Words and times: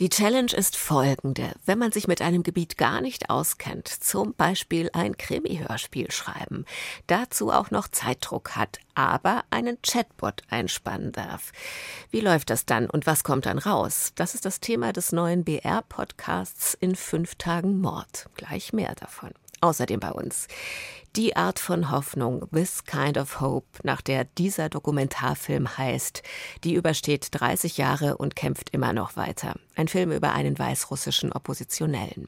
Die 0.00 0.08
Challenge 0.08 0.52
ist 0.52 0.76
folgende. 0.76 1.52
Wenn 1.66 1.78
man 1.78 1.92
sich 1.92 2.08
mit 2.08 2.20
einem 2.20 2.42
Gebiet 2.42 2.76
gar 2.76 3.00
nicht 3.00 3.30
auskennt, 3.30 3.86
zum 3.86 4.34
Beispiel 4.34 4.90
ein 4.92 5.16
Krimi-Hörspiel 5.16 6.10
schreiben, 6.10 6.64
dazu 7.06 7.52
auch 7.52 7.70
noch 7.70 7.86
Zeitdruck 7.86 8.56
hat, 8.56 8.80
aber 8.96 9.44
einen 9.50 9.80
Chatbot 9.82 10.42
einspannen 10.50 11.12
darf. 11.12 11.52
Wie 12.10 12.20
läuft 12.20 12.50
das 12.50 12.66
dann 12.66 12.90
und 12.90 13.06
was 13.06 13.22
kommt 13.22 13.46
dann 13.46 13.58
raus? 13.58 14.10
Das 14.16 14.34
ist 14.34 14.44
das 14.44 14.58
Thema 14.58 14.92
des 14.92 15.12
neuen 15.12 15.44
BR-Podcasts 15.44 16.74
in 16.74 16.96
fünf 16.96 17.36
Tagen 17.36 17.80
Mord. 17.80 18.28
Gleich 18.34 18.72
mehr 18.72 18.96
davon. 18.96 19.30
Außerdem 19.64 19.98
bei 19.98 20.12
uns 20.12 20.46
die 21.16 21.36
Art 21.36 21.60
von 21.60 21.92
Hoffnung, 21.92 22.48
This 22.52 22.84
Kind 22.84 23.16
of 23.16 23.40
Hope, 23.40 23.66
nach 23.84 24.00
der 24.00 24.24
dieser 24.24 24.68
Dokumentarfilm 24.68 25.78
heißt, 25.78 26.24
die 26.64 26.74
übersteht 26.74 27.28
30 27.30 27.78
Jahre 27.78 28.16
und 28.16 28.34
kämpft 28.34 28.70
immer 28.70 28.92
noch 28.92 29.16
weiter. 29.16 29.54
Ein 29.76 29.86
Film 29.86 30.10
über 30.10 30.32
einen 30.32 30.58
weißrussischen 30.58 31.32
Oppositionellen. 31.32 32.26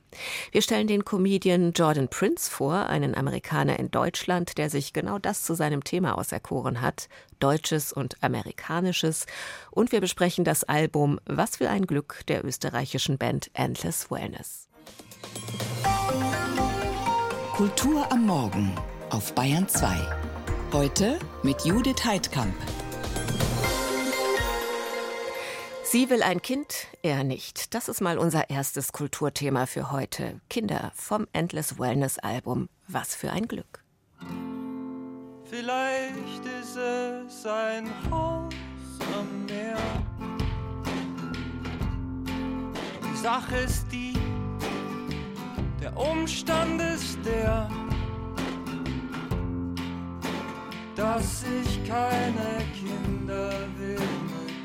Wir 0.53 0.63
stellen 0.63 0.87
den 0.87 1.05
Comedian 1.05 1.73
Jordan 1.73 2.09
Prince 2.09 2.49
vor, 2.49 2.87
einen 2.87 3.17
Amerikaner 3.17 3.79
in 3.79 3.91
Deutschland, 3.91 4.57
der 4.57 4.71
sich 4.71 4.93
genau 4.93 5.19
das 5.19 5.43
zu 5.43 5.55
seinem 5.55 5.83
Thema 5.83 6.17
auserkoren 6.17 6.81
hat, 6.81 7.09
Deutsches 7.41 7.93
und 7.93 8.23
Amerikanisches. 8.23 9.27
Und 9.73 9.91
wir 9.91 10.01
besprechen 10.01 10.45
das 10.45 10.63
Album 10.63 11.19
Was 11.27 11.57
für 11.57 11.69
ein 11.69 11.89
Glück 11.89 12.23
der 12.29 12.45
österreichischen 12.45 13.19
Band 13.19 13.51
Endless 13.53 14.13
Wellness. 14.13 14.69
Kultur 17.57 18.13
am 18.13 18.27
Morgen 18.27 18.71
auf 19.09 19.35
Bayern 19.35 19.67
2. 19.67 19.89
Heute 20.75 21.19
mit 21.43 21.65
Judith 21.65 22.05
Heidkamp. 22.05 22.55
Sie 25.83 26.11
will 26.11 26.23
ein 26.23 26.43
Kind, 26.43 26.87
er 27.01 27.25
nicht. 27.25 27.73
Das 27.73 27.89
ist 27.89 28.03
mal 28.03 28.19
unser 28.19 28.51
erstes 28.51 28.93
Kulturthema 28.93 29.65
für 29.65 29.91
heute. 29.91 30.39
Kinder 30.51 30.93
vom 30.95 31.29
Endless 31.33 31.79
Wellness 31.79 32.19
Album. 32.19 32.69
Was 32.89 33.15
für 33.15 33.31
ein 33.31 33.49
Glück. 33.49 33.83
Vielleicht 35.47 36.45
ist 36.61 36.77
es 36.77 37.47
ein 37.47 37.89
Haus 38.11 38.53
am 39.19 39.47
Meer. 39.47 39.79
Die 43.11 43.17
Sache 43.17 43.57
ist 43.57 43.87
die, 43.91 44.13
der 45.87 45.97
Umstand 45.97 46.83
ist 46.83 47.19
der, 47.25 47.69
dass 50.97 51.45
ich 51.45 51.89
keine 51.89 52.65
Kinder 52.75 53.53
will 53.77 54.01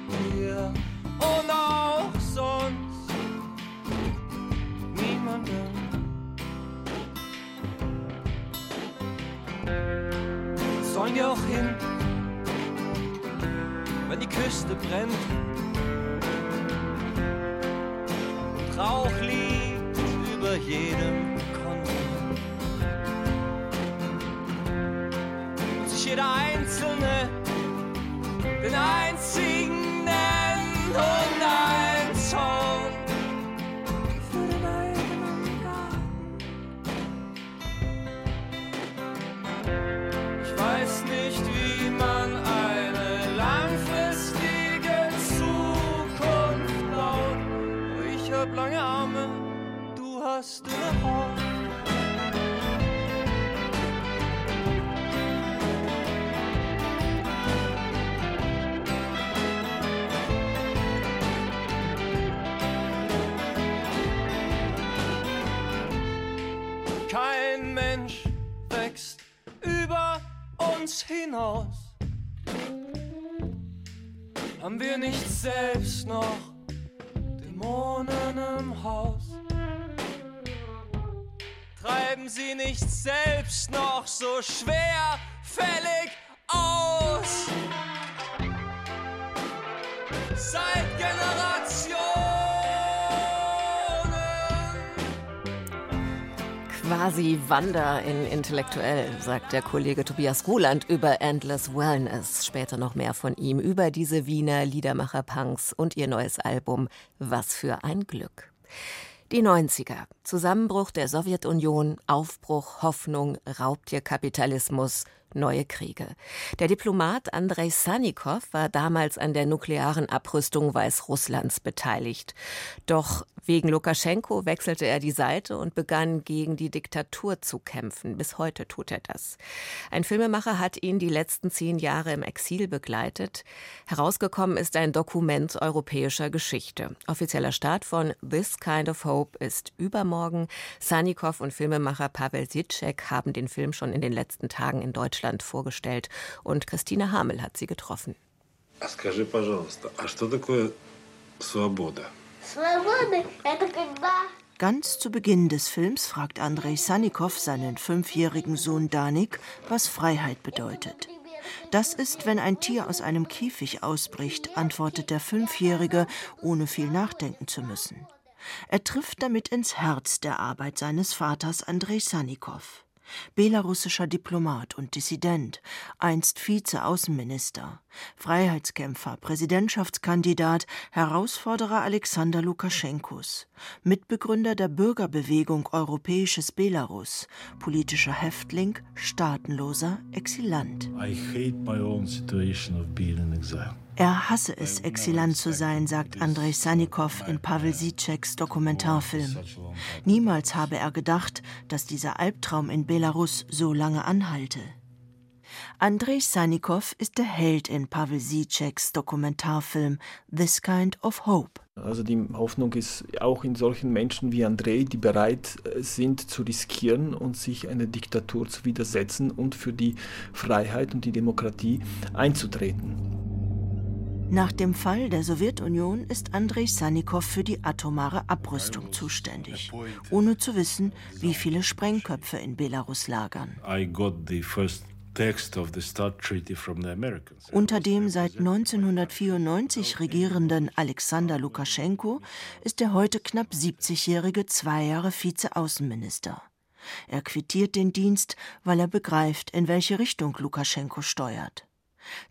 mit 0.07 0.33
dir 0.33 0.73
und 1.19 1.49
auch 1.51 2.09
sonst 2.19 3.13
niemanden. 4.95 5.67
Sollen 10.81 11.13
wir 11.13 11.29
auch 11.29 11.45
hin, 11.45 11.75
wenn 14.09 14.19
die 14.19 14.27
Küste 14.27 14.75
brennt 14.75 15.11
und 18.57 18.79
Rauch 18.79 19.21
liegt 19.21 19.60
jedem 20.67 21.37
Kontinent. 21.53 22.39
Und 25.79 25.89
sich 25.89 26.05
jeder 26.05 26.33
Einzelne 26.33 27.29
den 28.63 28.73
einzigen 28.73 29.00
hinaus. 71.61 71.95
Haben 74.61 74.79
wir 74.79 74.97
nicht 74.97 75.29
selbst 75.29 76.07
noch 76.07 76.37
Dämonen 77.39 78.37
im 78.59 78.83
Haus? 78.83 79.23
treiben 81.81 82.29
sie 82.29 82.53
nicht 82.53 82.79
selbst 82.79 83.71
noch 83.71 84.05
so 84.05 84.39
schwerfällig 84.41 86.11
aus. 86.47 87.47
Seit 90.35 90.97
Generationen. 90.97 91.50
Quasi 97.01 97.39
Wander 97.47 98.03
in 98.03 98.27
Intellektuell, 98.27 99.09
sagt 99.19 99.53
der 99.53 99.63
Kollege 99.63 100.05
Tobias 100.05 100.47
Ruland 100.47 100.87
über 100.87 101.19
Endless 101.19 101.73
Wellness. 101.73 102.45
Später 102.45 102.77
noch 102.77 102.93
mehr 102.93 103.15
von 103.15 103.33
ihm 103.37 103.59
über 103.59 103.89
diese 103.89 104.27
Wiener 104.27 104.65
Liedermacher-Punks 104.65 105.73
und 105.73 105.97
ihr 105.97 106.07
neues 106.07 106.37
Album 106.37 106.89
Was 107.17 107.55
für 107.55 107.83
ein 107.83 108.01
Glück. 108.01 108.53
Die 109.31 109.41
90er. 109.41 110.03
Zusammenbruch 110.23 110.91
der 110.91 111.07
Sowjetunion, 111.07 111.97
Aufbruch, 112.07 112.81
Hoffnung, 112.81 113.37
Raubtierkapitalismus, 113.59 115.05
neue 115.33 115.65
Kriege. 115.65 116.07
Der 116.59 116.67
Diplomat 116.67 117.33
Andrei 117.33 117.69
Sanikow 117.69 118.41
war 118.51 118.69
damals 118.69 119.17
an 119.17 119.33
der 119.33 119.45
nuklearen 119.45 120.09
Abrüstung 120.09 120.73
Weißrusslands 120.73 121.59
beteiligt. 121.59 122.35
Doch 122.85 123.25
wegen 123.45 123.69
Lukaschenko 123.69 124.45
wechselte 124.45 124.85
er 124.85 124.99
die 124.99 125.11
Seite 125.11 125.57
und 125.57 125.73
begann 125.73 126.23
gegen 126.23 126.57
die 126.57 126.69
Diktatur 126.69 127.41
zu 127.41 127.57
kämpfen. 127.57 128.17
Bis 128.17 128.37
heute 128.37 128.67
tut 128.67 128.91
er 128.91 128.99
das. 128.99 129.37
Ein 129.89 130.03
Filmemacher 130.03 130.59
hat 130.59 130.81
ihn 130.83 130.99
die 130.99 131.09
letzten 131.09 131.49
zehn 131.49 131.79
Jahre 131.79 132.13
im 132.13 132.21
Exil 132.21 132.67
begleitet. 132.67 133.43
Herausgekommen 133.87 134.57
ist 134.57 134.75
ein 134.75 134.91
Dokument 134.91 135.59
europäischer 135.59 136.29
Geschichte. 136.29 136.95
Offizieller 137.07 137.51
Start 137.51 137.83
von 137.83 138.13
This 138.27 138.59
Kind 138.59 138.89
of 138.89 139.05
Hope 139.05 139.43
ist 139.43 139.73
übermorgen. 139.77 140.10
Sanikow 140.80 141.40
und 141.40 141.52
Filmemacher 141.52 142.08
Pavel 142.08 142.48
Sitschek 142.50 143.10
haben 143.10 143.32
den 143.32 143.48
Film 143.48 143.72
schon 143.72 143.92
in 143.92 144.00
den 144.00 144.12
letzten 144.12 144.48
Tagen 144.48 144.82
in 144.82 144.92
Deutschland 144.92 145.16
Deutschland 145.16 145.42
vorgestellt 145.42 146.08
und 146.42 146.66
Christine 146.66 147.12
Hamel 147.12 147.42
hat 147.42 147.56
sie 147.56 147.66
getroffen. 147.66 148.14
Скажи, 148.86 149.24
пожалуйста, 149.24 149.90
а 149.96 150.06
что 150.06 150.28
такое 150.28 150.70
свобода? 151.40 152.10
Ganz 154.58 154.98
zu 154.98 155.10
Beginn 155.10 155.48
des 155.48 155.68
Films 155.68 156.06
fragt 156.06 156.38
Andrei 156.38 156.76
Sanikow 156.76 157.36
seinen 157.38 157.76
fünfjährigen 157.76 158.56
Sohn 158.56 158.88
Danik, 158.88 159.40
was 159.68 159.88
Freiheit 159.88 160.42
bedeutet. 160.42 161.08
Das 161.70 161.94
ist, 161.94 162.26
wenn 162.26 162.38
ein 162.38 162.60
Tier 162.60 162.88
aus 162.88 163.00
einem 163.00 163.28
Käfig 163.28 163.82
ausbricht, 163.82 164.56
antwortet 164.56 165.10
der 165.10 165.20
Fünfjährige, 165.20 166.06
ohne 166.40 166.66
viel 166.66 166.88
nachdenken 166.90 167.46
zu 167.46 167.62
müssen. 167.62 168.06
Er 168.67 168.83
trifft 168.83 169.21
damit 169.21 169.49
ins 169.49 169.77
Herz 169.77 170.19
der 170.19 170.39
Arbeit 170.39 170.77
seines 170.77 171.13
Vaters 171.13 171.63
Andrei 171.63 171.99
Sanikow 171.99 172.85
belarussischer 173.35 174.07
Diplomat 174.07 174.77
und 174.77 174.95
Dissident, 174.95 175.61
einst 175.99 176.39
Vize-Außenminister, 176.39 177.81
Freiheitskämpfer, 178.15 179.17
Präsidentschaftskandidat, 179.17 180.65
Herausforderer 180.91 181.81
Alexander 181.81 182.41
Lukaschenkos, 182.41 183.47
Mitbegründer 183.83 184.55
der 184.55 184.69
Bürgerbewegung 184.69 185.69
Europäisches 185.71 186.51
Belarus, 186.51 187.27
politischer 187.59 188.13
Häftling, 188.13 188.79
staatenloser 188.95 189.99
Exilant. 190.11 190.89
I 190.97 191.13
hate 191.13 191.57
my 191.57 191.79
own 191.79 192.07
situation 192.07 192.79
of 192.79 192.87
being 192.95 193.17
in 193.17 193.33
exile. 193.33 193.75
Er 194.01 194.31
hasse 194.31 194.57
es, 194.57 194.79
Exilant 194.79 195.37
zu 195.37 195.53
sein, 195.53 195.85
sagt 195.85 196.23
Andrei 196.23 196.53
Sanikow 196.53 197.23
in 197.27 197.39
Pavel 197.39 197.71
Sitscheks 197.71 198.35
Dokumentarfilm. 198.35 199.37
Niemals 200.05 200.55
habe 200.55 200.77
er 200.77 200.89
gedacht, 200.89 201.43
dass 201.67 201.85
dieser 201.85 202.19
Albtraum 202.19 202.71
in 202.71 202.87
Belarus 202.87 203.45
so 203.47 203.73
lange 203.73 204.03
anhalte. 204.03 204.59
Andrei 205.77 206.19
Sanikow 206.19 206.95
ist 206.97 207.19
der 207.19 207.25
Held 207.25 207.69
in 207.69 207.89
Pavel 207.89 208.19
Siceks 208.19 208.91
Dokumentarfilm 208.91 209.99
This 210.35 210.63
Kind 210.63 210.97
of 211.03 211.27
Hope. 211.27 211.61
Also 211.75 212.01
die 212.01 212.27
Hoffnung 212.33 212.73
ist 212.73 213.05
auch 213.21 213.43
in 213.43 213.53
solchen 213.53 213.93
Menschen 213.93 214.31
wie 214.31 214.43
Andrei, 214.45 214.83
die 214.83 214.97
bereit 214.97 215.57
äh, 215.63 215.83
sind 215.83 216.27
zu 216.27 216.41
riskieren 216.41 217.13
und 217.13 217.37
sich 217.37 217.69
einer 217.69 217.85
Diktatur 217.85 218.47
zu 218.47 218.65
widersetzen 218.65 219.29
und 219.29 219.53
für 219.53 219.73
die 219.73 219.93
Freiheit 220.33 220.95
und 220.95 221.05
die 221.05 221.11
Demokratie 221.11 221.81
einzutreten. 222.13 223.21
Nach 224.31 224.53
dem 224.53 224.73
Fall 224.73 225.09
der 225.09 225.23
Sowjetunion 225.23 226.05
ist 226.05 226.33
Andrei 226.33 226.65
Sanikow 226.65 227.21
für 227.21 227.43
die 227.43 227.61
atomare 227.65 228.29
Abrüstung 228.29 228.93
zuständig, 228.93 229.73
ohne 230.09 230.37
zu 230.37 230.55
wissen, 230.55 230.93
wie 231.19 231.33
viele 231.33 231.63
Sprengköpfe 231.63 232.37
in 232.37 232.55
Belarus 232.55 233.09
lagern. 233.09 233.59
Unter 237.51 237.79
dem 237.81 238.07
seit 238.07 238.37
1994 238.37 239.99
regierenden 239.99 240.71
Alexander 240.77 241.37
Lukaschenko 241.37 242.21
ist 242.63 242.79
der 242.79 242.93
heute 242.93 243.19
knapp 243.19 243.47
70-jährige 243.51 244.45
zwei 244.45 244.85
Jahre 244.85 245.11
Vizeaußenminister. 245.11 246.41
Er 247.09 247.21
quittiert 247.21 247.75
den 247.75 247.91
Dienst, 247.91 248.37
weil 248.63 248.79
er 248.79 248.87
begreift, 248.87 249.51
in 249.51 249.67
welche 249.67 249.99
Richtung 249.99 250.37
Lukaschenko 250.39 251.01
steuert. 251.01 251.67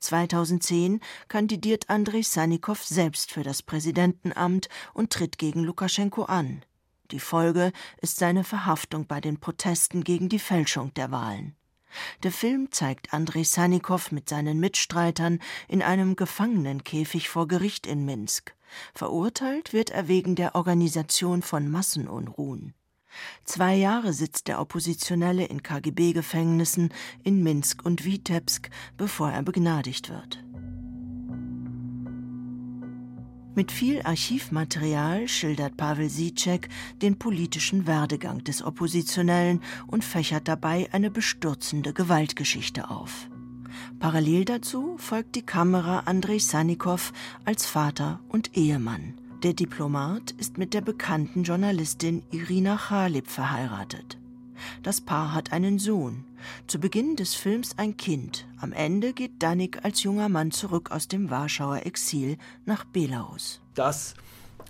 2010 0.00 1.00
kandidiert 1.28 1.88
Andrei 1.88 2.22
Sanikow 2.22 2.82
selbst 2.82 3.32
für 3.32 3.43
das 3.43 3.62
Präsidentenamt 3.62 4.69
und 4.94 5.12
tritt 5.12 5.38
gegen 5.38 5.62
Lukaschenko 5.62 6.25
an. 6.25 6.62
Die 7.11 7.20
Folge 7.20 7.72
ist 8.00 8.19
seine 8.19 8.44
Verhaftung 8.44 9.06
bei 9.06 9.20
den 9.20 9.40
Protesten 9.40 10.05
gegen 10.05 10.28
die 10.28 10.38
Fälschung 10.38 10.94
der 10.94 11.11
Wahlen. 11.11 11.56
Der 12.22 12.31
Film 12.31 12.70
zeigt 12.70 13.12
Andrei 13.12 13.43
Sanikow 13.43 14.12
mit 14.12 14.28
seinen 14.28 14.61
Mitstreitern 14.61 15.40
in 15.67 15.82
einem 15.82 16.14
Gefangenenkäfig 16.14 17.28
vor 17.28 17.49
Gericht 17.49 17.87
in 17.87 18.05
Minsk. 18.05 18.55
Verurteilt 18.94 19.73
wird 19.73 19.90
er 19.90 20.06
wegen 20.06 20.37
der 20.37 20.55
Organisation 20.55 21.43
von 21.43 21.69
Massenunruhen. 21.69 22.75
Zwei 23.45 23.75
Jahre 23.77 24.12
sitzt 24.12 24.49
der 24.49 24.61
Oppositionelle 24.61 25.45
in 25.45 25.62
KGB-Gefängnissen 25.62 26.93
in 27.23 27.43
Minsk 27.43 27.85
und 27.85 28.05
Witebsk, 28.05 28.71
bevor 28.97 29.31
er 29.31 29.43
begnadigt 29.43 30.09
wird. 30.09 30.43
Mit 33.55 33.73
viel 33.73 34.01
Archivmaterial 34.03 35.27
schildert 35.27 35.77
Pavel 35.77 36.09
Sicek 36.09 36.69
den 37.03 37.19
politischen 37.19 37.87
Werdegang 37.87 38.45
des 38.45 38.62
Oppositionellen 38.62 39.61
und 39.89 40.05
fächert 40.05 40.47
dabei 40.47 40.89
eine 40.93 41.11
bestürzende 41.11 41.93
Gewaltgeschichte 41.93 42.91
auf. 42.91 43.29
Parallel 43.99 44.45
dazu 44.45 44.97
folgt 44.99 45.35
die 45.35 45.43
Kamera 45.43 46.01
Andrei 46.07 46.39
Sanikow 46.39 47.12
als 47.45 47.67
Vater 47.67 48.21
und 48.29 48.57
Ehemann. 48.57 49.15
Der 49.42 49.54
Diplomat 49.54 50.32
ist 50.32 50.58
mit 50.58 50.75
der 50.75 50.82
bekannten 50.82 51.44
Journalistin 51.44 52.22
Irina 52.31 52.76
Chalib 52.76 53.26
verheiratet. 53.26 54.19
Das 54.82 55.00
Paar 55.00 55.32
hat 55.32 55.50
einen 55.50 55.78
Sohn. 55.78 56.26
Zu 56.66 56.78
Beginn 56.78 57.16
des 57.16 57.34
Films 57.34 57.70
ein 57.78 57.96
Kind. 57.96 58.46
Am 58.60 58.75
Ende 58.75 59.14
geht 59.14 59.42
Danik 59.42 59.82
als 59.82 60.02
junger 60.02 60.28
Mann 60.28 60.50
zurück 60.50 60.90
aus 60.90 61.08
dem 61.08 61.31
Warschauer 61.31 61.87
Exil 61.87 62.37
nach 62.66 62.84
Belarus. 62.84 63.62
Das 63.75 64.12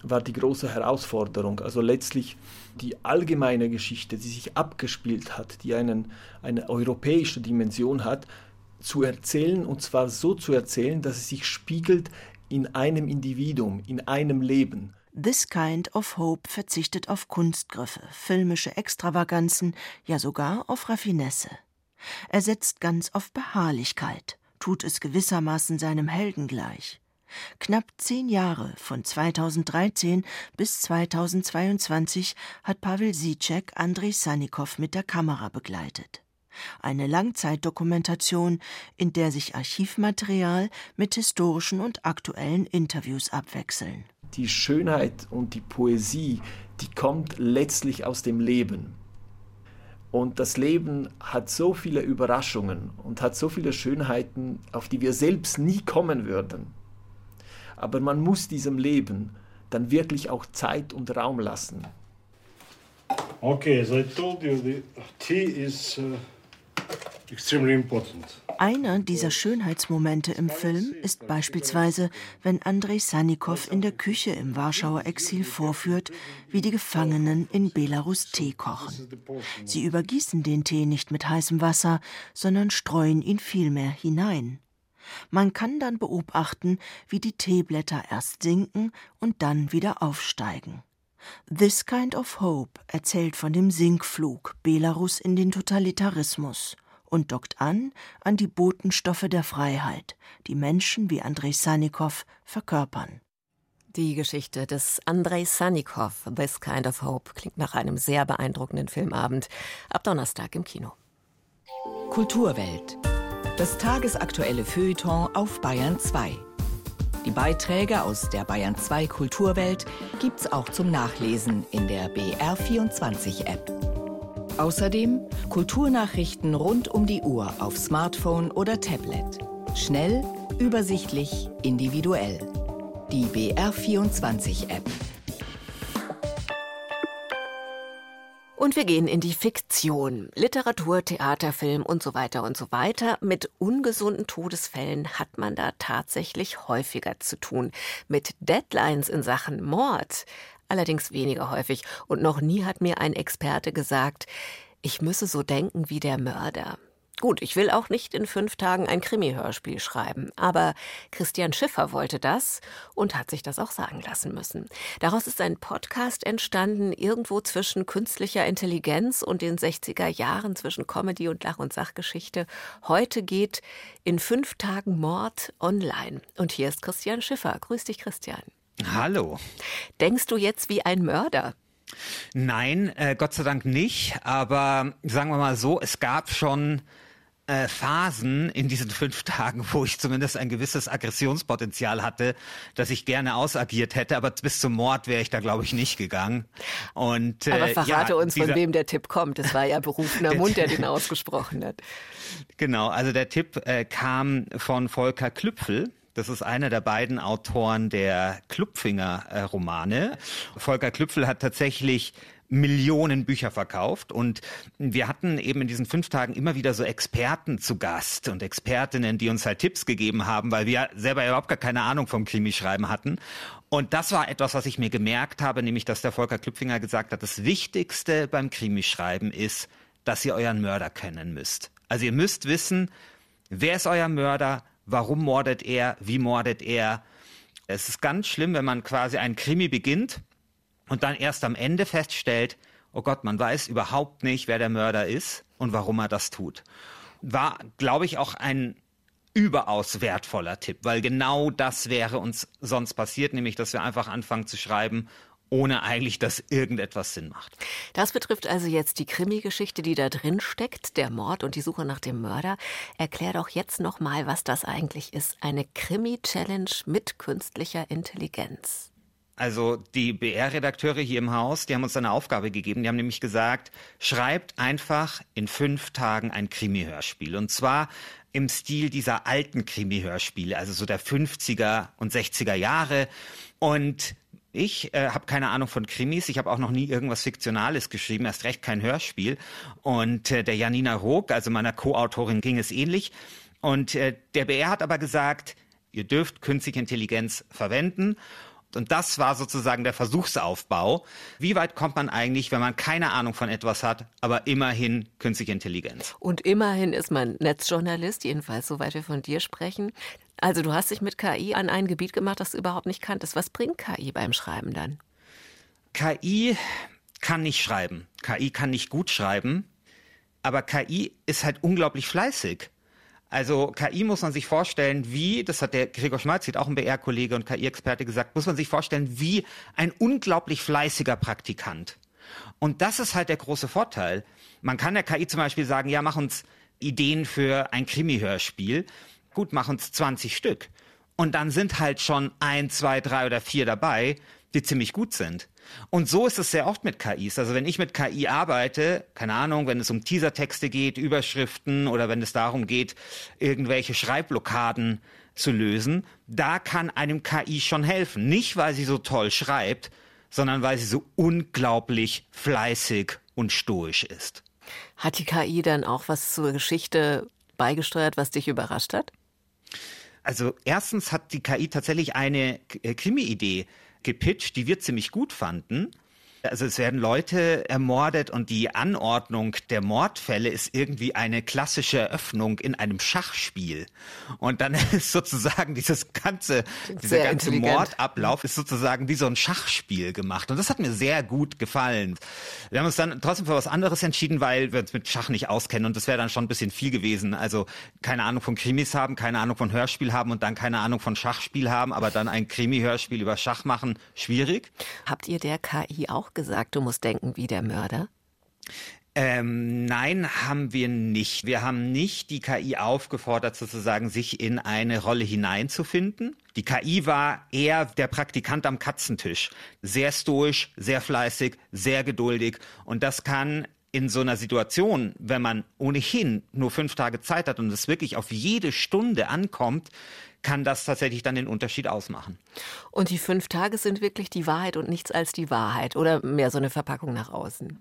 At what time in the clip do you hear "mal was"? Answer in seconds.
264.01-264.45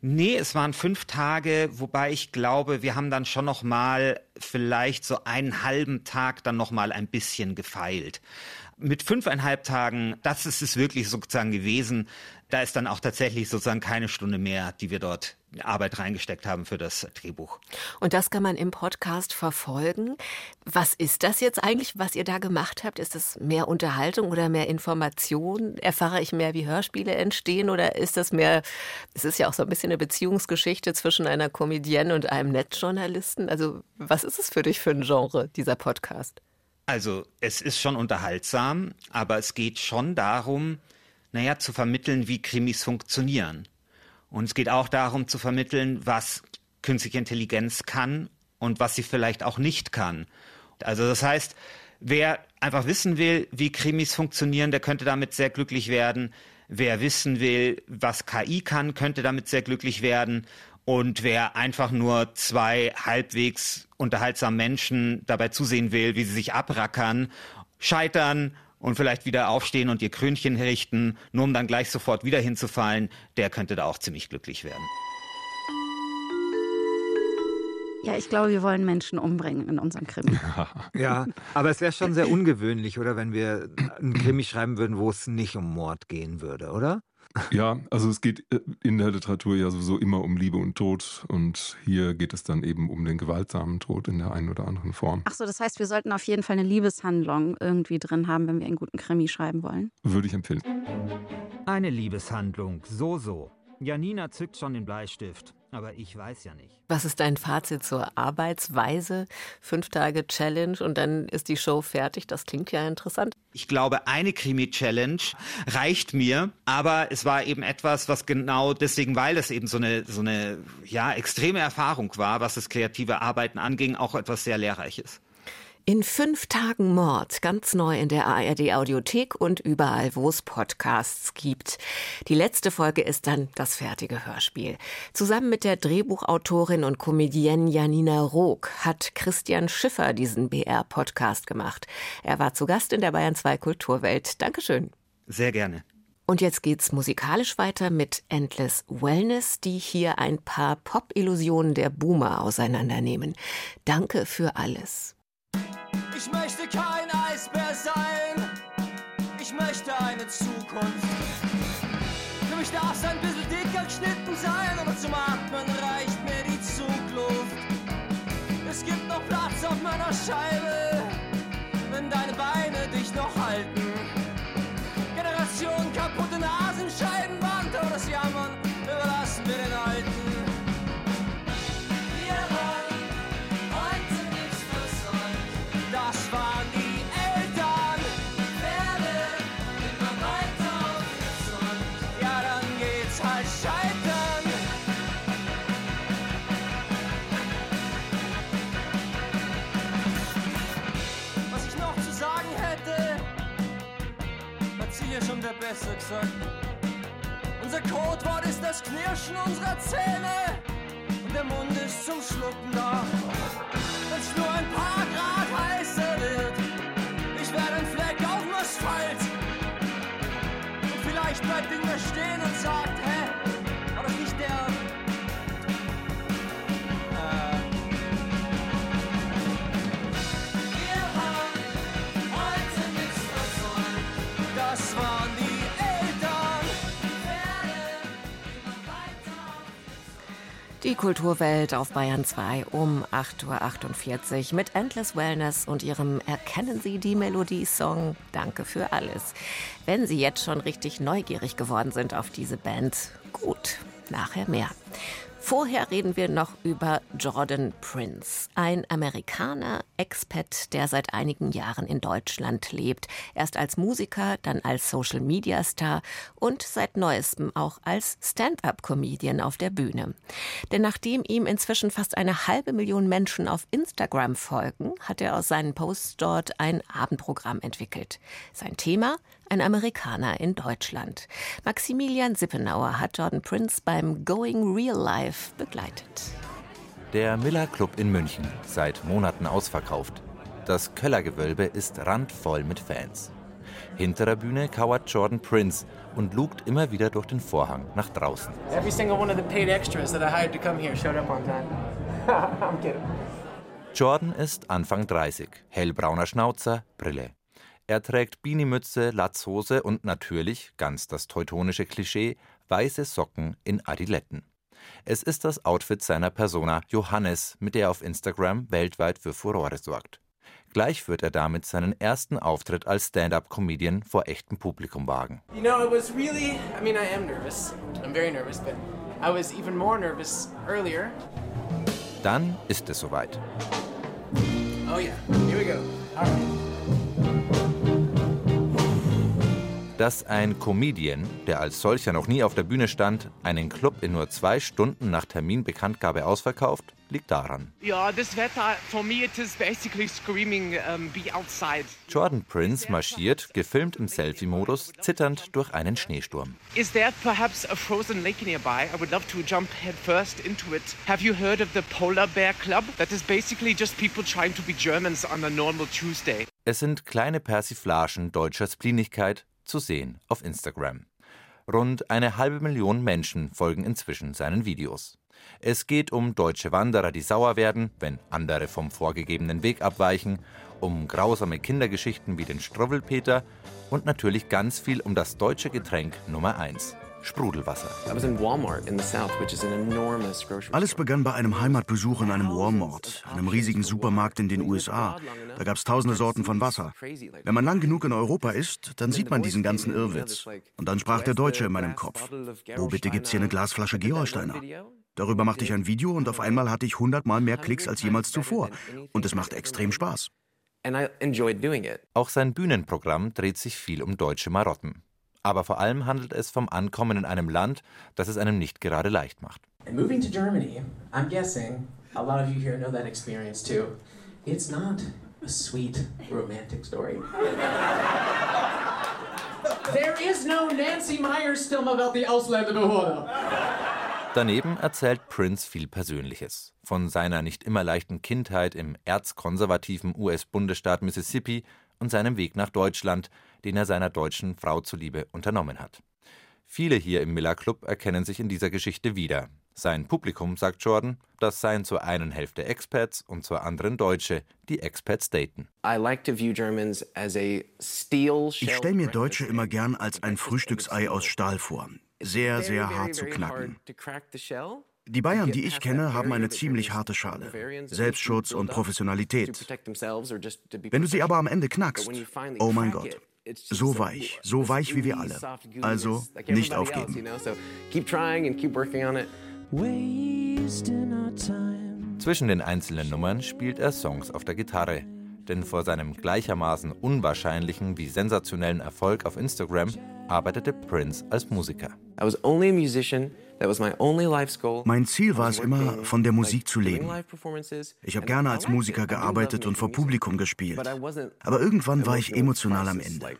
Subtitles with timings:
[0.00, 5.04] Nee, es waren fünf Tage, wobei ich glaube, wir haben dann schon noch mal vielleicht
[5.04, 8.20] so einen halben Tag dann noch mal ein bisschen gefeilt.
[8.76, 12.08] Mit fünfeinhalb Tagen, das ist es wirklich sozusagen gewesen,
[12.48, 16.64] da ist dann auch tatsächlich sozusagen keine Stunde mehr, die wir dort Arbeit reingesteckt haben
[16.64, 17.58] für das Drehbuch.
[18.00, 20.16] Und das kann man im Podcast verfolgen.
[20.64, 22.98] Was ist das jetzt eigentlich, was ihr da gemacht habt?
[22.98, 25.76] Ist das mehr Unterhaltung oder mehr Information?
[25.78, 28.62] Erfahre ich mehr, wie Hörspiele entstehen oder ist das mehr,
[29.14, 33.48] es ist ja auch so ein bisschen eine Beziehungsgeschichte zwischen einer Comedienne und einem Netzjournalisten.
[33.48, 36.40] Also was ist es für dich für ein Genre, dieser Podcast?
[36.86, 40.78] Also es ist schon unterhaltsam, aber es geht schon darum,
[41.32, 43.66] naja, zu vermitteln, wie Krimis funktionieren.
[44.32, 46.42] Und es geht auch darum zu vermitteln, was
[46.80, 50.26] künstliche Intelligenz kann und was sie vielleicht auch nicht kann.
[50.82, 51.54] Also das heißt,
[52.00, 56.32] wer einfach wissen will, wie Krimis funktionieren, der könnte damit sehr glücklich werden.
[56.66, 60.46] Wer wissen will, was KI kann, könnte damit sehr glücklich werden.
[60.86, 67.30] Und wer einfach nur zwei halbwegs unterhaltsamen Menschen dabei zusehen will, wie sie sich abrackern,
[67.78, 72.40] scheitern und vielleicht wieder aufstehen und ihr Krönchen richten, nur um dann gleich sofort wieder
[72.40, 74.82] hinzufallen, der könnte da auch ziemlich glücklich werden.
[78.04, 80.36] Ja, ich glaube, wir wollen Menschen umbringen in unserem Krimi.
[80.94, 83.68] ja, aber es wäre schon sehr ungewöhnlich, oder, wenn wir
[84.00, 87.02] einen Krimi schreiben würden, wo es nicht um Mord gehen würde, oder?
[87.50, 91.24] Ja, also es geht äh, in der Literatur ja sowieso immer um Liebe und Tod
[91.28, 94.92] und hier geht es dann eben um den gewaltsamen Tod in der einen oder anderen
[94.92, 95.22] Form.
[95.24, 98.60] Ach so, das heißt, wir sollten auf jeden Fall eine Liebeshandlung irgendwie drin haben, wenn
[98.60, 99.90] wir einen guten Krimi schreiben wollen.
[100.02, 100.62] Würde ich empfehlen.
[101.66, 103.50] Eine Liebeshandlung, so so.
[103.80, 105.54] Janina zückt schon den Bleistift.
[105.72, 106.68] Aber ich weiß ja nicht.
[106.88, 109.24] Was ist dein Fazit zur Arbeitsweise?
[109.62, 112.26] Fünf Tage Challenge und dann ist die Show fertig.
[112.26, 113.32] Das klingt ja interessant.
[113.54, 115.22] Ich glaube, eine Krimi-Challenge
[115.68, 120.04] reicht mir, aber es war eben etwas, was genau deswegen, weil es eben so eine,
[120.04, 125.22] so eine, ja, extreme Erfahrung war, was das kreative Arbeiten anging, auch etwas sehr Lehrreiches.
[125.84, 131.34] In fünf Tagen Mord, ganz neu in der ARD Audiothek und überall, wo es Podcasts
[131.34, 131.78] gibt.
[132.28, 134.78] Die letzte Folge ist dann das fertige Hörspiel.
[135.12, 141.88] Zusammen mit der Drehbuchautorin und Comedienne Janina Rook hat Christian Schiffer diesen BR-Podcast gemacht.
[142.22, 144.40] Er war zu Gast in der Bayern 2 Kulturwelt.
[144.40, 144.92] Dankeschön.
[145.26, 145.82] Sehr gerne.
[146.26, 152.40] Und jetzt geht's musikalisch weiter mit Endless Wellness, die hier ein paar Pop-Illusionen der Boomer
[152.40, 153.34] auseinandernehmen.
[153.84, 155.16] Danke für alles.
[156.14, 158.50] Ich möchte kein Eisbär sein.
[159.40, 161.06] Ich möchte eine Zukunft.
[162.48, 166.60] Für mich darf es ein bisschen dicker geschnitten sein, aber zum Atmen reicht mir die
[166.60, 167.56] Zugluft.
[168.70, 171.02] Es gibt noch Platz auf meiner Scheibe,
[171.90, 172.61] wenn deine Beine
[205.42, 206.28] schon besser gesagt.
[207.62, 210.58] Unser Codewort ist das Knirschen unserer Zähne
[211.24, 213.02] und der Mund ist zum Schlucken da.
[214.10, 216.54] Wenn's nur ein paar Grad heißer wird,
[217.40, 219.20] ich werde ein Fleck auf dem Asphalt.
[220.82, 223.31] Und vielleicht bleibt irgendwer stehen und sagt, hä,
[240.92, 246.98] Die Kulturwelt auf Bayern 2 um 8.48 Uhr mit Endless Wellness und ihrem Erkennen Sie
[246.98, 249.32] die Melodie-Song Danke für alles.
[249.86, 252.94] Wenn Sie jetzt schon richtig neugierig geworden sind auf diese Band,
[253.32, 253.78] gut,
[254.10, 254.68] nachher mehr.
[255.44, 262.00] Vorher reden wir noch über Jordan Prince, ein Amerikaner, Expat, der seit einigen Jahren in
[262.00, 263.08] Deutschland lebt.
[263.34, 266.00] Erst als Musiker, dann als Social-Media-Star
[266.36, 270.14] und seit neuestem auch als Stand-up-Comedian auf der Bühne.
[270.70, 275.48] Denn nachdem ihm inzwischen fast eine halbe Million Menschen auf Instagram folgen, hat er aus
[275.48, 278.20] seinen Posts dort ein Abendprogramm entwickelt.
[278.52, 279.16] Sein Thema
[279.52, 281.28] ein Amerikaner in Deutschland.
[281.62, 286.32] Maximilian Sippenauer hat Jordan Prince beim Going Real Life begleitet.
[287.12, 290.22] Der Miller Club in München, seit Monaten ausverkauft.
[290.64, 293.30] Das Kellergewölbe ist randvoll mit Fans.
[293.98, 295.84] Hinter der Bühne kauert Jordan Prince
[296.16, 298.54] und lugt immer wieder durch den Vorhang nach draußen.
[298.74, 301.28] Every single one of the paid extras that I hired to come here showed up
[301.28, 301.66] on time.
[302.26, 303.02] I'm kidding.
[303.92, 307.32] Jordan ist Anfang 30, hellbrauner Schnauzer, Brille.
[307.92, 314.46] Er trägt Beanie-Mütze, Latzhose und natürlich, ganz das teutonische Klischee, weiße Socken in Adiletten.
[315.04, 319.76] Es ist das Outfit seiner Persona Johannes, mit der er auf Instagram weltweit für Furore
[319.76, 320.22] sorgt.
[320.72, 325.42] Gleich wird er damit seinen ersten Auftritt als Stand-up-Comedian vor echtem Publikum wagen.
[325.54, 327.74] You know, it was really, I mean, I am nervous.
[328.02, 328.74] I'm very nervous, but
[329.20, 331.10] I was even more nervous earlier.
[332.22, 333.38] Dann ist es soweit.
[334.90, 335.12] Oh yeah,
[335.46, 335.78] here we go.
[336.16, 336.71] All right.
[340.02, 344.10] Dass ein Comedian, der als solcher noch nie auf der Bühne stand, einen Club in
[344.10, 347.72] nur zwei Stunden nach Terminbekanntgabe ausverkauft, liegt daran.
[347.80, 351.84] Ja, das Wetter, for me it is basically screaming, um, be outside.
[352.08, 356.56] Jordan Prince marschiert, gefilmt im Selfie-Modus, zitternd durch einen Schneesturm.
[356.74, 358.88] Is there perhaps a frozen lake nearby?
[358.92, 360.82] I would love to jump headfirst into it.
[361.06, 362.82] Have you heard of the Polar Bear Club?
[362.98, 366.48] That is basically just people trying to be Germans on a normal Tuesday.
[366.64, 371.06] Es sind kleine Persiflagen deutscher Splinigkeit zu sehen auf Instagram.
[371.72, 375.16] Rund eine halbe Million Menschen folgen inzwischen seinen Videos.
[375.60, 380.40] Es geht um deutsche Wanderer, die sauer werden, wenn andere vom vorgegebenen Weg abweichen,
[380.80, 383.44] um grausame Kindergeschichten wie den Struwwelpeter
[383.88, 387.88] und natürlich ganz viel um das deutsche Getränk Nummer 1, Sprudelwasser.
[390.72, 395.16] Alles begann bei einem Heimatbesuch in einem Walmart, einem riesigen Supermarkt in den USA.
[395.56, 396.92] Da gab es tausende Sorten von Wasser.
[397.00, 400.46] Wenn man lang genug in Europa ist, dann sieht man diesen ganzen Irrwitz.
[400.76, 402.30] Und dann sprach der Deutsche in meinem Kopf.
[402.76, 404.60] Wo bitte gibt's hier eine Glasflasche Gerolsteiner?
[405.14, 408.32] Darüber machte ich ein Video und auf einmal hatte ich hundertmal mehr Klicks als jemals
[408.32, 408.70] zuvor.
[409.12, 410.28] Und es machte extrem Spaß.
[412.14, 415.02] Auch sein Bühnenprogramm dreht sich viel um deutsche Marotten.
[415.44, 417.82] Aber vor allem handelt es vom Ankommen in einem Land,
[418.14, 419.60] das es einem nicht gerade leicht macht.
[419.86, 423.96] And moving to Germany, I'm guessing a lot of you here know that experience too.
[424.46, 425.02] It's not
[425.44, 427.20] a sweet romantic story.
[429.92, 433.28] There is no Nancy Myers Stimme wel die Ausländerbehörde.
[434.34, 436.72] Daneben erzählt Prince viel Persönliches.
[436.84, 441.64] Von seiner nicht immer leichten Kindheit im erzkonservativen US-Bundesstaat Mississippi
[442.02, 443.30] und seinem Weg nach Deutschland,
[443.64, 446.02] den er seiner deutschen Frau zuliebe unternommen hat.
[446.66, 449.48] Viele hier im Miller Club erkennen sich in dieser Geschichte wieder.
[449.74, 454.80] Sein Publikum, sagt Jordan, das seien zur einen Hälfte Expats und zur anderen Deutsche, die
[454.80, 455.68] Expats daten.
[458.62, 461.88] Ich stelle mir Deutsche immer gern als ein Frühstücksei aus Stahl vor.
[462.20, 463.76] Sehr, sehr hart zu knacken.
[465.08, 467.50] Die Bayern, die ich kenne, haben eine ziemlich harte Schale.
[467.86, 469.66] Selbstschutz und Professionalität.
[470.90, 472.08] Wenn du sie aber am Ende knackst,
[472.60, 473.20] oh mein Gott,
[473.54, 475.38] so weich, so weich wie wir alle.
[475.80, 477.26] Also nicht aufgeben.
[482.18, 485.02] Zwischen den einzelnen Nummern spielt er Songs auf der Gitarre.
[485.48, 489.88] Denn vor seinem gleichermaßen unwahrscheinlichen wie sensationellen Erfolg auf Instagram
[490.28, 491.90] arbeitete Prince als Musiker.
[494.84, 497.08] Mein Ziel war es immer, von der Musik zu leben.
[498.02, 500.86] Ich habe gerne als Musiker gearbeitet und vor Publikum gespielt.
[500.86, 503.36] Aber irgendwann war ich emotional am Ende.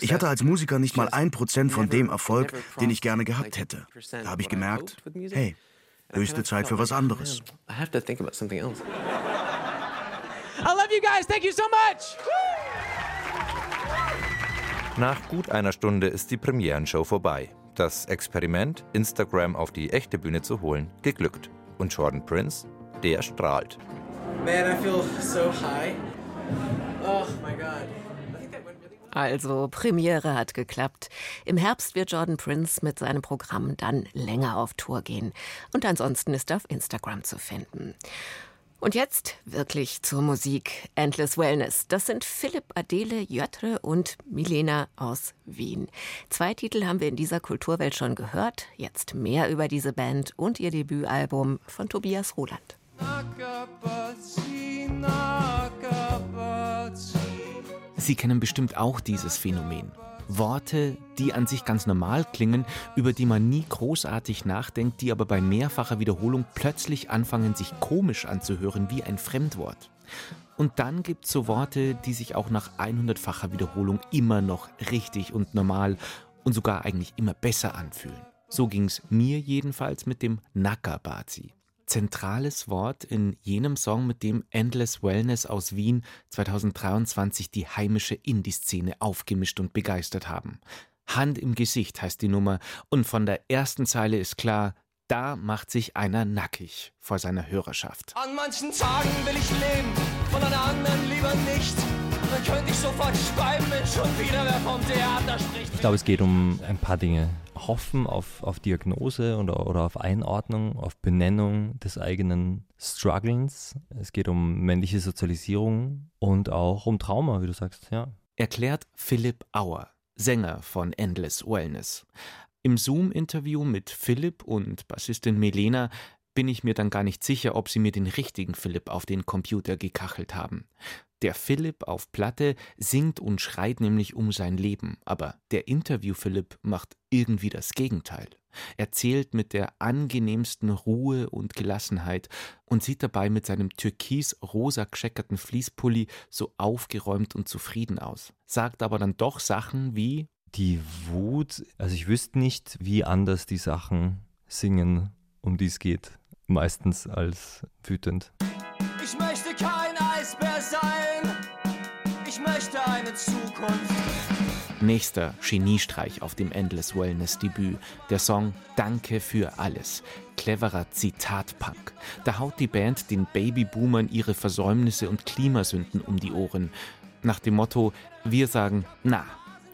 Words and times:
Ich 0.00 0.12
hatte 0.12 0.28
als 0.28 0.42
Musiker 0.42 0.78
nicht 0.78 0.96
mal 0.96 1.08
ein 1.08 1.30
Prozent 1.30 1.72
von 1.72 1.88
dem 1.88 2.08
Erfolg, 2.08 2.52
den 2.80 2.90
ich 2.90 3.00
gerne 3.00 3.24
gehabt 3.24 3.58
hätte. 3.58 3.86
Da 4.10 4.26
habe 4.26 4.42
ich 4.42 4.48
gemerkt, 4.48 4.96
hey, 5.30 5.56
höchste 6.12 6.44
Zeit 6.44 6.68
für 6.68 6.78
was 6.78 6.92
anderes. 6.92 7.42
I 10.58 10.64
love 10.64 10.88
you 10.90 11.00
guys. 11.02 11.26
Thank 11.26 11.44
you 11.44 11.52
so 11.52 11.64
much. 11.64 12.16
Nach 14.96 15.28
gut 15.28 15.50
einer 15.50 15.72
Stunde 15.72 16.06
ist 16.06 16.30
die 16.30 16.38
Premierenshow 16.38 17.04
vorbei. 17.04 17.50
Das 17.76 18.06
Experiment, 18.06 18.86
Instagram 18.94 19.54
auf 19.54 19.70
die 19.70 19.92
echte 19.92 20.16
Bühne 20.16 20.40
zu 20.40 20.62
holen, 20.62 20.90
geglückt. 21.02 21.50
Und 21.76 21.92
Jordan 21.92 22.24
Prince, 22.24 22.66
der 23.02 23.20
strahlt. 23.20 23.76
Man, 24.46 24.72
I 24.72 24.82
feel 24.82 25.04
so 25.20 25.52
high. 25.52 25.94
Oh 27.04 27.26
my 27.44 27.52
God. 27.54 27.86
Also, 29.10 29.68
Premiere 29.70 30.34
hat 30.34 30.54
geklappt. 30.54 31.10
Im 31.44 31.58
Herbst 31.58 31.94
wird 31.94 32.12
Jordan 32.12 32.38
Prince 32.38 32.80
mit 32.82 32.98
seinem 32.98 33.20
Programm 33.20 33.76
dann 33.76 34.06
länger 34.14 34.56
auf 34.56 34.72
Tour 34.74 35.02
gehen. 35.02 35.32
Und 35.74 35.84
ansonsten 35.84 36.32
ist 36.32 36.50
er 36.50 36.56
auf 36.56 36.64
Instagram 36.68 37.24
zu 37.24 37.38
finden. 37.38 37.94
Und 38.86 38.94
jetzt 38.94 39.34
wirklich 39.44 40.02
zur 40.02 40.22
Musik. 40.22 40.88
Endless 40.94 41.36
Wellness. 41.36 41.88
Das 41.88 42.06
sind 42.06 42.22
Philipp 42.22 42.66
Adele 42.76 43.20
Jötre 43.20 43.80
und 43.80 44.16
Milena 44.30 44.86
aus 44.94 45.34
Wien. 45.44 45.88
Zwei 46.30 46.54
Titel 46.54 46.84
haben 46.84 47.00
wir 47.00 47.08
in 47.08 47.16
dieser 47.16 47.40
Kulturwelt 47.40 47.96
schon 47.96 48.14
gehört. 48.14 48.66
Jetzt 48.76 49.12
mehr 49.12 49.50
über 49.50 49.66
diese 49.66 49.92
Band 49.92 50.34
und 50.36 50.60
ihr 50.60 50.70
Debütalbum 50.70 51.58
von 51.66 51.88
Tobias 51.88 52.36
Roland. 52.36 52.78
Sie 57.96 58.14
kennen 58.14 58.38
bestimmt 58.38 58.76
auch 58.76 59.00
dieses 59.00 59.36
Phänomen. 59.36 59.90
Worte, 60.28 60.96
die 61.18 61.32
an 61.32 61.46
sich 61.46 61.64
ganz 61.64 61.86
normal 61.86 62.24
klingen, 62.32 62.64
über 62.94 63.12
die 63.12 63.26
man 63.26 63.48
nie 63.48 63.64
großartig 63.68 64.44
nachdenkt, 64.44 65.00
die 65.00 65.12
aber 65.12 65.24
bei 65.24 65.40
mehrfacher 65.40 65.98
Wiederholung 65.98 66.44
plötzlich 66.54 67.10
anfangen, 67.10 67.54
sich 67.54 67.78
komisch 67.80 68.26
anzuhören 68.26 68.90
wie 68.90 69.02
ein 69.02 69.18
Fremdwort. 69.18 69.90
Und 70.56 70.78
dann 70.78 71.02
gibt 71.02 71.26
es 71.26 71.32
so 71.32 71.48
Worte, 71.48 71.94
die 71.94 72.14
sich 72.14 72.34
auch 72.34 72.50
nach 72.50 72.78
100-facher 72.78 73.52
Wiederholung 73.52 74.00
immer 74.10 74.40
noch 74.40 74.68
richtig 74.90 75.32
und 75.32 75.54
normal 75.54 75.96
und 76.44 76.52
sogar 76.52 76.84
eigentlich 76.84 77.12
immer 77.16 77.34
besser 77.34 77.74
anfühlen. 77.74 78.20
So 78.48 78.68
ging 78.68 78.84
es 78.84 79.02
mir 79.10 79.38
jedenfalls 79.38 80.06
mit 80.06 80.22
dem 80.22 80.38
Nakabazi 80.54 81.55
zentrales 81.86 82.68
Wort 82.68 83.04
in 83.04 83.36
jenem 83.40 83.76
Song, 83.76 84.06
mit 84.06 84.22
dem 84.22 84.44
Endless 84.50 85.02
Wellness 85.02 85.46
aus 85.46 85.74
Wien 85.74 86.04
2023 86.30 87.50
die 87.50 87.66
heimische 87.66 88.14
Indie-Szene 88.14 88.94
aufgemischt 89.00 89.60
und 89.60 89.72
begeistert 89.72 90.28
haben. 90.28 90.60
Hand 91.06 91.38
im 91.38 91.54
Gesicht 91.54 92.02
heißt 92.02 92.20
die 92.20 92.28
Nummer 92.28 92.58
und 92.88 93.04
von 93.04 93.26
der 93.26 93.50
ersten 93.50 93.86
Zeile 93.86 94.18
ist 94.18 94.36
klar, 94.36 94.74
da 95.08 95.36
macht 95.36 95.70
sich 95.70 95.96
einer 95.96 96.24
nackig 96.24 96.92
vor 96.98 97.20
seiner 97.20 97.46
Hörerschaft. 97.46 98.12
An 98.16 98.34
manchen 98.34 98.72
Tagen 98.72 99.08
will 99.24 99.36
ich 99.36 99.50
leben 99.50 99.92
und 100.34 100.42
an 100.42 100.52
anderen 100.52 101.08
lieber 101.08 101.32
nicht. 101.54 101.76
Dann 102.28 102.44
könnte 102.44 102.70
ich 102.70 102.76
sofort 102.76 103.16
schreiben, 103.16 103.64
wenn 103.70 103.86
schon 103.86 104.18
wieder 104.18 104.44
wer 104.44 104.60
vom 104.60 104.84
Theater 104.84 105.38
spricht. 105.38 105.74
Ich 105.74 105.80
glaube, 105.80 105.94
es 105.94 106.04
geht 106.04 106.20
um 106.20 106.58
ein 106.66 106.76
paar 106.76 106.96
Dinge. 106.96 107.30
Hoffen 107.56 108.06
auf, 108.06 108.42
auf 108.42 108.60
Diagnose 108.60 109.36
oder, 109.38 109.66
oder 109.66 109.82
auf 109.82 109.98
Einordnung, 109.98 110.76
auf 110.76 110.96
Benennung 110.98 111.78
des 111.80 111.98
eigenen 111.98 112.64
Strugglens. 112.78 113.74
Es 113.98 114.12
geht 114.12 114.28
um 114.28 114.60
männliche 114.60 115.00
Sozialisierung 115.00 116.10
und 116.18 116.50
auch 116.50 116.86
um 116.86 116.98
Trauma, 116.98 117.42
wie 117.42 117.46
du 117.46 117.52
sagst, 117.52 117.88
ja. 117.90 118.08
Erklärt 118.36 118.86
Philipp 118.94 119.46
Auer, 119.52 119.90
Sänger 120.14 120.60
von 120.62 120.92
Endless 120.92 121.46
Wellness. 121.46 122.06
Im 122.62 122.76
Zoom-Interview 122.76 123.64
mit 123.64 123.90
Philipp 123.90 124.42
und 124.42 124.88
Bassistin 124.88 125.38
Melena 125.38 125.88
bin 126.34 126.48
ich 126.48 126.62
mir 126.62 126.74
dann 126.74 126.90
gar 126.90 127.02
nicht 127.02 127.24
sicher, 127.24 127.56
ob 127.56 127.68
sie 127.68 127.78
mir 127.78 127.92
den 127.92 128.06
richtigen 128.06 128.54
Philipp 128.54 128.90
auf 128.90 129.06
den 129.06 129.24
Computer 129.24 129.76
gekachelt 129.76 130.34
haben. 130.34 130.66
Der 131.22 131.34
Philipp 131.34 131.84
auf 131.88 132.12
Platte 132.12 132.56
singt 132.76 133.20
und 133.20 133.40
schreit 133.40 133.80
nämlich 133.80 134.14
um 134.14 134.32
sein 134.32 134.56
Leben, 134.56 134.98
aber 135.04 135.36
der 135.50 135.66
Interview-Philipp 135.66 136.58
macht 136.62 136.96
irgendwie 137.10 137.48
das 137.48 137.70
Gegenteil. 137.72 138.28
Er 138.76 138.92
zählt 138.92 139.34
mit 139.34 139.52
der 139.52 139.72
angenehmsten 139.78 140.70
Ruhe 140.70 141.30
und 141.30 141.54
Gelassenheit 141.54 142.28
und 142.64 142.82
sieht 142.82 143.02
dabei 143.02 143.30
mit 143.30 143.46
seinem 143.46 143.70
türkis-rosa 143.70 144.84
gescheckerten 144.84 145.36
Fließpulli 145.36 146.06
so 146.30 146.54
aufgeräumt 146.58 147.34
und 147.34 147.48
zufrieden 147.48 147.98
aus. 147.98 148.32
Sagt 148.46 148.82
aber 148.82 148.98
dann 148.98 149.16
doch 149.16 149.40
Sachen 149.40 149.96
wie 149.96 150.28
Die 150.54 150.80
Wut, 151.08 151.64
also 151.78 151.94
ich 151.94 152.08
wüsste 152.08 152.38
nicht, 152.38 152.76
wie 152.80 153.04
anders 153.04 153.46
die 153.46 153.58
Sachen 153.58 154.20
singen, 154.46 155.10
um 155.40 155.56
die 155.56 155.66
es 155.66 155.78
geht, 155.78 156.18
meistens 156.46 157.06
als 157.06 157.66
wütend. 157.82 158.32
Ich 159.02 159.18
möchte 159.18 159.54
kein 159.54 159.85
eine 162.86 163.14
Zukunft. 163.14 163.92
Nächster 164.80 165.34
Geniestreich 165.42 166.22
auf 166.22 166.34
dem 166.34 166.52
Endless 166.52 166.94
Wellness 166.94 167.38
Debüt, 167.38 167.78
der 168.10 168.18
Song 168.18 168.54
Danke 168.76 169.20
für 169.20 169.58
alles. 169.58 170.02
Cleverer 170.36 170.90
Zitatpunk. 170.90 171.92
Da 172.24 172.38
haut 172.38 172.60
die 172.60 172.66
Band 172.66 173.10
den 173.10 173.26
Babyboomern 173.32 174.08
ihre 174.10 174.34
Versäumnisse 174.34 175.08
und 175.08 175.26
Klimasünden 175.26 176.00
um 176.00 176.18
die 176.20 176.32
Ohren. 176.32 176.70
Nach 177.22 177.40
dem 177.40 177.54
Motto, 177.54 177.92
wir 178.24 178.46
sagen 178.46 178.84
na 179.02 179.24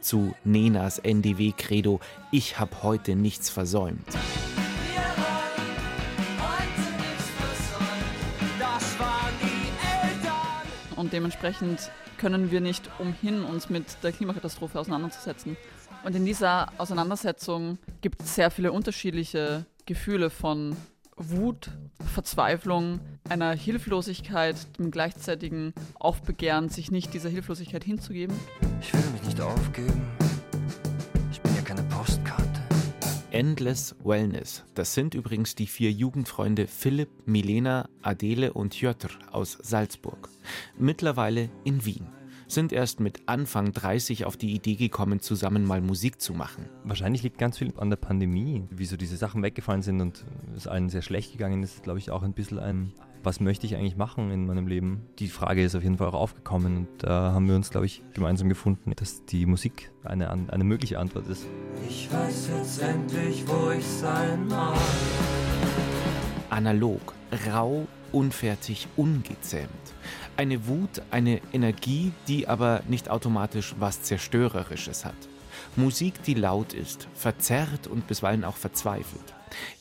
zu 0.01 0.35
Nenas 0.45 0.99
NDW-Credo, 0.99 2.01
ich 2.31 2.59
hab 2.59 2.83
heute 2.83 3.15
nichts 3.15 3.51
versäumt. 3.51 4.07
Das 8.59 8.99
waren 8.99 9.35
die 9.41 9.69
Eltern. 9.87 10.97
Und 10.97 11.13
dementsprechend 11.13 11.91
können 12.23 12.53
wir 12.53 12.61
nicht 12.61 12.89
umhin, 13.01 13.43
uns 13.43 13.69
mit 13.69 13.85
der 14.05 14.13
Klimakatastrophe 14.13 14.79
auseinanderzusetzen. 14.79 15.57
Und 16.05 16.15
in 16.15 16.25
dieser 16.25 16.69
Auseinandersetzung 16.79 17.79
gibt 18.01 18.23
es 18.23 18.37
sehr 18.37 18.53
viele 18.53 18.71
unterschiedliche 18.71 19.67
Gefühle 19.87 20.31
von 20.31 20.77
Wut, 21.17 21.71
Verzweiflung, 22.15 23.01
einer 23.29 23.55
Hilflosigkeit, 23.55 24.57
dem 24.79 24.93
gleichzeitigen 24.93 25.75
Aufbegehren, 25.99 26.69
sich 26.69 26.93
nicht 26.93 27.13
dieser 27.13 27.29
Hilflosigkeit 27.29 27.83
hinzugeben. 27.83 28.37
Ich 28.81 28.95
will 28.95 29.03
mich 29.15 29.25
nicht 29.25 29.41
aufgeben. 29.41 30.03
Ich 31.33 31.41
bin 31.41 31.57
ja 31.57 31.63
keine 31.63 31.83
Postkarte. 31.83 32.42
Endless 33.33 33.97
Wellness. 34.05 34.63
Das 34.75 34.93
sind 34.93 35.15
übrigens 35.15 35.55
die 35.55 35.67
vier 35.67 35.91
Jugendfreunde 35.91 36.67
Philipp, 36.67 37.09
Milena, 37.25 37.89
Adele 38.03 38.53
und 38.53 38.79
Jotr 38.79 39.09
aus 39.31 39.57
Salzburg. 39.63 40.29
Mittlerweile 40.79 41.49
in 41.65 41.83
Wien. 41.87 42.07
Sind 42.47 42.75
erst 42.75 43.01
mit 43.01 43.23
Anfang 43.25 43.73
30 43.73 44.27
auf 44.27 44.37
die 44.37 44.53
Idee 44.53 44.75
gekommen, 44.75 45.21
zusammen 45.21 45.65
mal 45.65 45.81
Musik 45.81 46.21
zu 46.21 46.35
machen. 46.35 46.69
Wahrscheinlich 46.85 47.23
liegt 47.23 47.39
ganz 47.39 47.57
viel 47.57 47.73
an 47.79 47.89
der 47.89 47.97
Pandemie, 47.97 48.65
wie 48.69 48.85
so 48.85 48.99
diese 48.99 49.17
Sachen 49.17 49.43
weggefallen 49.43 49.81
sind 49.81 50.03
und 50.03 50.27
es 50.55 50.67
allen 50.67 50.91
sehr 50.91 51.01
schlecht 51.01 51.33
gegangen 51.33 51.63
ist, 51.63 51.83
glaube 51.83 52.01
ich, 52.01 52.11
auch 52.11 52.23
ein 52.23 52.35
bisschen 52.35 52.59
ein, 52.59 52.93
was 53.25 53.41
möchte 53.41 53.67
ich 53.67 53.77
eigentlich 53.77 53.97
machen 53.97 54.31
in 54.31 54.47
meinem 54.47 54.67
Leben? 54.67 55.03
Die 55.19 55.29
Frage 55.29 55.63
ist 55.63 55.75
auf 55.75 55.83
jeden 55.83 55.99
Fall 55.99 56.09
auch 56.09 56.15
aufgekommen 56.15 56.77
und 56.77 56.89
da 56.99 57.33
haben 57.33 57.49
wir 57.49 57.55
uns, 57.55 57.71
glaube 57.71 57.87
ich, 57.87 58.03
gemeinsam 58.15 58.49
gefunden, 58.49 58.93
dass 58.97 59.25
die 59.25 59.47
Musik 59.47 59.91
eine, 60.05 60.31
eine 60.31 60.65
mögliche 60.65 60.99
Antwort 60.99 61.29
ist. 61.29 61.47
Ich 61.89 62.13
weiß 62.13 62.51
jetzt 62.57 62.83
endlich, 62.83 63.45
wo 63.47 63.71
ich 63.71 63.87
sein 63.87 64.47
mag. 64.49 64.77
Analog, 66.51 67.15
rau, 67.47 67.87
unfertig, 68.11 68.89
ungezähmt. 68.97 69.71
Eine 70.37 70.67
Wut, 70.67 71.03
eine 71.11 71.41
Energie, 71.53 72.13
die 72.29 72.49
aber 72.49 72.83
nicht 72.89 73.11
automatisch 73.11 73.75
was 73.79 74.03
Zerstörerisches 74.03 75.05
hat. 75.05 75.15
Musik, 75.77 76.23
die 76.25 76.35
laut 76.35 76.75
ist, 76.75 77.09
verzerrt 77.15 77.87
und 77.87 78.07
bisweilen 78.07 78.45
auch 78.45 78.57
verzweifelt. 78.57 79.35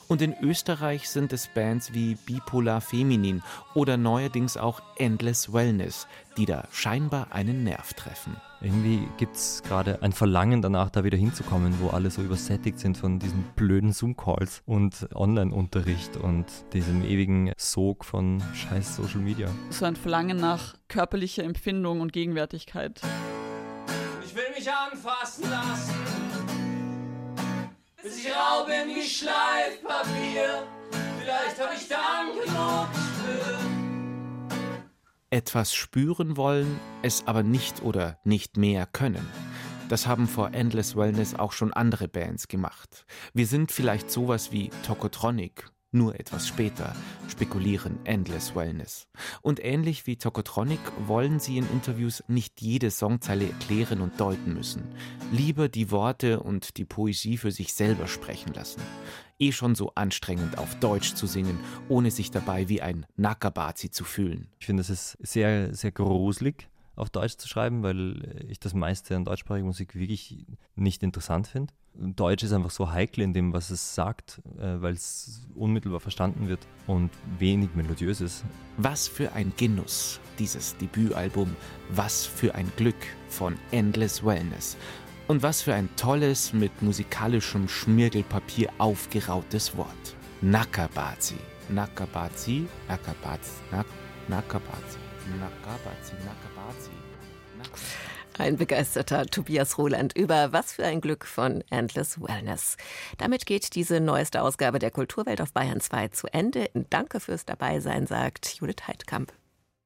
Und 0.08 0.22
in 0.22 0.36
Österreich 0.42 1.10
sind 1.10 1.32
es 1.32 1.48
Bands 1.48 1.94
wie 1.94 2.16
Bipolar 2.16 2.82
Feminin 2.82 3.42
oder 3.74 3.98
neuerdings 3.98 4.58
auch 4.58 4.82
Endless 4.98 5.54
Wellness, 5.54 6.08
die 6.38 6.46
da 6.46 6.68
scheinbar 6.72 7.32
einen 7.32 7.64
Nerv 7.64 7.94
treffen. 7.94 8.36
Irgendwie 8.62 9.08
gibt 9.18 9.36
es 9.36 9.64
gerade 9.64 10.04
ein 10.04 10.12
Verlangen 10.12 10.62
danach, 10.62 10.92
da 10.92 11.04
wieder 11.04 11.18
hinzukommen, 11.18 11.80
wo 11.80 11.90
alle 11.90 12.12
so 12.12 12.22
übersättigt 12.22 12.78
sind 12.78 12.98
von 12.98 13.18
diesen 13.18 13.44
blöden 13.56 13.92
Zoom-Calls 13.92 14.62
und 14.66 15.08
Online-Unterricht 15.16 16.18
und 16.18 16.46
diesem 16.74 17.04
ewigen 17.04 17.54
Sog 17.58 18.06
von 18.06 18.44
scheiß 18.54 18.98
Social 18.98 19.22
Media. 19.22 19.50
So 19.72 19.86
ein 19.86 19.96
Verlangen 19.96 20.38
nach 20.38 20.76
körperlicher 20.90 21.44
Empfindung 21.44 22.02
und 22.02 22.14
Gegenwärtigkeit. 22.14 23.02
Ich 24.24 24.36
will 24.36 24.44
mich 24.56 24.70
anfassen 24.72 25.50
lassen. 25.50 26.21
Bis 28.04 28.18
ich 28.18 28.32
rau 28.32 28.66
bin 28.66 28.96
wie 28.96 29.08
Schleifpapier. 29.08 30.68
Vielleicht 31.20 31.62
hab 31.62 31.72
ich 31.74 31.88
dann 31.88 32.34
genug. 32.34 32.88
Etwas 35.30 35.74
spüren 35.74 36.36
wollen, 36.36 36.80
es 37.04 37.28
aber 37.28 37.44
nicht 37.44 37.84
oder 37.84 38.20
nicht 38.24 38.58
mehr 38.58 38.88
können. 38.88 39.30
Das 39.88 40.08
haben 40.08 40.28
vor 40.28 40.54
Endless 40.54 40.96
Wellness 40.96 41.36
auch 41.36 41.52
schon 41.52 41.74
andere 41.74 42.08
Bands 42.08 42.48
gemacht. 42.48 43.06
Wir 43.34 43.46
sind 43.46 43.72
vielleicht 43.72 44.10
sowas 44.10 44.52
wie 44.52 44.72
Tokotronic, 44.86 45.70
nur 45.92 46.20
etwas 46.20 46.48
später, 46.48 46.96
spekulieren 47.28 48.00
Endless 48.06 48.56
Wellness. 48.56 49.08
Und 49.42 49.64
ähnlich 49.64 50.08
wie 50.08 50.16
Tokotronic 50.16 50.80
wollen 51.06 51.40
sie 51.40 51.58
in 51.58 51.70
Interviews 51.72 52.24
nicht 52.28 52.62
jede 52.62 52.92
Songzeile 52.92 53.48
erklären 53.48 54.02
und 54.02 54.20
deuten 54.20 54.54
müssen. 54.54 54.84
Lieber 55.32 55.70
die 55.70 55.92
Worte 55.92 56.40
und 56.40 56.78
die 56.78 56.86
Poesie 56.86 57.38
für 57.38 57.52
sich 57.52 57.74
selber 57.74 58.08
sprechen 58.08 58.54
lassen. 58.54 58.82
Eh 59.40 59.52
schon 59.52 59.76
so 59.76 59.92
anstrengend 59.96 60.58
auf 60.58 60.80
Deutsch 60.80 61.16
zu 61.16 61.28
singen, 61.28 61.60
ohne 61.90 62.12
sich 62.12 62.32
dabei 62.32 62.70
wie 62.70 62.82
ein 62.82 63.06
Nakabazi 63.18 63.90
zu 63.92 64.04
fühlen. 64.04 64.48
Ich 64.60 64.68
finde, 64.68 64.82
es 64.82 64.90
ist 64.90 65.18
sehr, 65.22 65.74
sehr 65.74 65.92
gruselig, 65.92 66.70
auf 66.96 67.10
Deutsch 67.10 67.38
zu 67.38 67.48
schreiben, 67.48 67.84
weil 67.84 68.46
ich 68.48 68.60
das 68.60 68.74
meiste 68.74 69.16
an 69.16 69.26
deutschsprachiger 69.26 69.66
Musik 69.66 69.96
wirklich 69.96 70.46
nicht 70.76 71.04
interessant 71.04 71.48
finde. 71.48 71.74
Deutsch 71.94 72.44
ist 72.44 72.54
einfach 72.54 72.72
so 72.72 72.92
heikel 72.92 73.22
in 73.24 73.34
dem, 73.34 73.54
was 73.54 73.70
es 73.70 73.96
sagt, 73.96 74.42
äh, 74.58 74.82
weil 74.82 74.94
es 74.94 75.42
unmittelbar 75.56 76.00
verstanden 76.00 76.48
wird 76.48 76.66
und 76.88 77.12
wenig 77.38 77.70
melodiös 77.76 78.22
ist. 78.22 78.44
Was 78.78 79.08
für 79.08 79.34
ein 79.34 79.52
Genuss, 79.58 80.20
dieses 80.40 80.78
Debütalbum. 80.78 81.56
Was 81.90 82.26
für 82.26 82.56
ein 82.56 82.72
Glück 82.78 82.96
von 83.30 83.58
Endless 83.72 84.24
Wellness. 84.24 84.78
Und 85.28 85.44
was 85.44 85.62
für 85.62 85.74
ein 85.74 85.90
tolles, 85.98 86.54
mit 86.54 86.82
musikalischem 86.82 87.68
Schmirgelpapier 87.68 88.70
aufgerautes 88.78 89.76
Wort. 89.76 90.16
Nakabazi. 90.42 91.36
Nakabazi, 91.70 92.68
Nakabazi, 92.88 93.52
Nak 93.72 93.86
Nakabazi, 94.28 94.98
Nakabazi, 95.40 96.14
Nakabazi. 96.26 96.51
Ein 98.42 98.58
begeisterter 98.58 99.28
Tobias 99.28 99.78
Roland 99.78 100.18
über 100.18 100.52
Was 100.52 100.72
für 100.72 100.84
ein 100.84 101.00
Glück 101.00 101.28
von 101.28 101.64
Endless 101.70 102.20
Wellness. 102.20 102.76
Damit 103.20 103.46
geht 103.46 103.76
diese 103.76 104.00
neueste 104.00 104.42
Ausgabe 104.42 104.80
der 104.80 104.90
Kulturwelt 104.90 105.42
auf 105.42 105.54
Bayern 105.54 105.80
2 105.80 106.08
zu 106.08 106.26
Ende. 106.26 106.72
Danke 106.90 107.20
fürs 107.20 107.46
Dabeisein, 107.46 108.08
sagt 108.08 108.56
Judith 108.56 108.88
Heidkamp. 108.88 109.32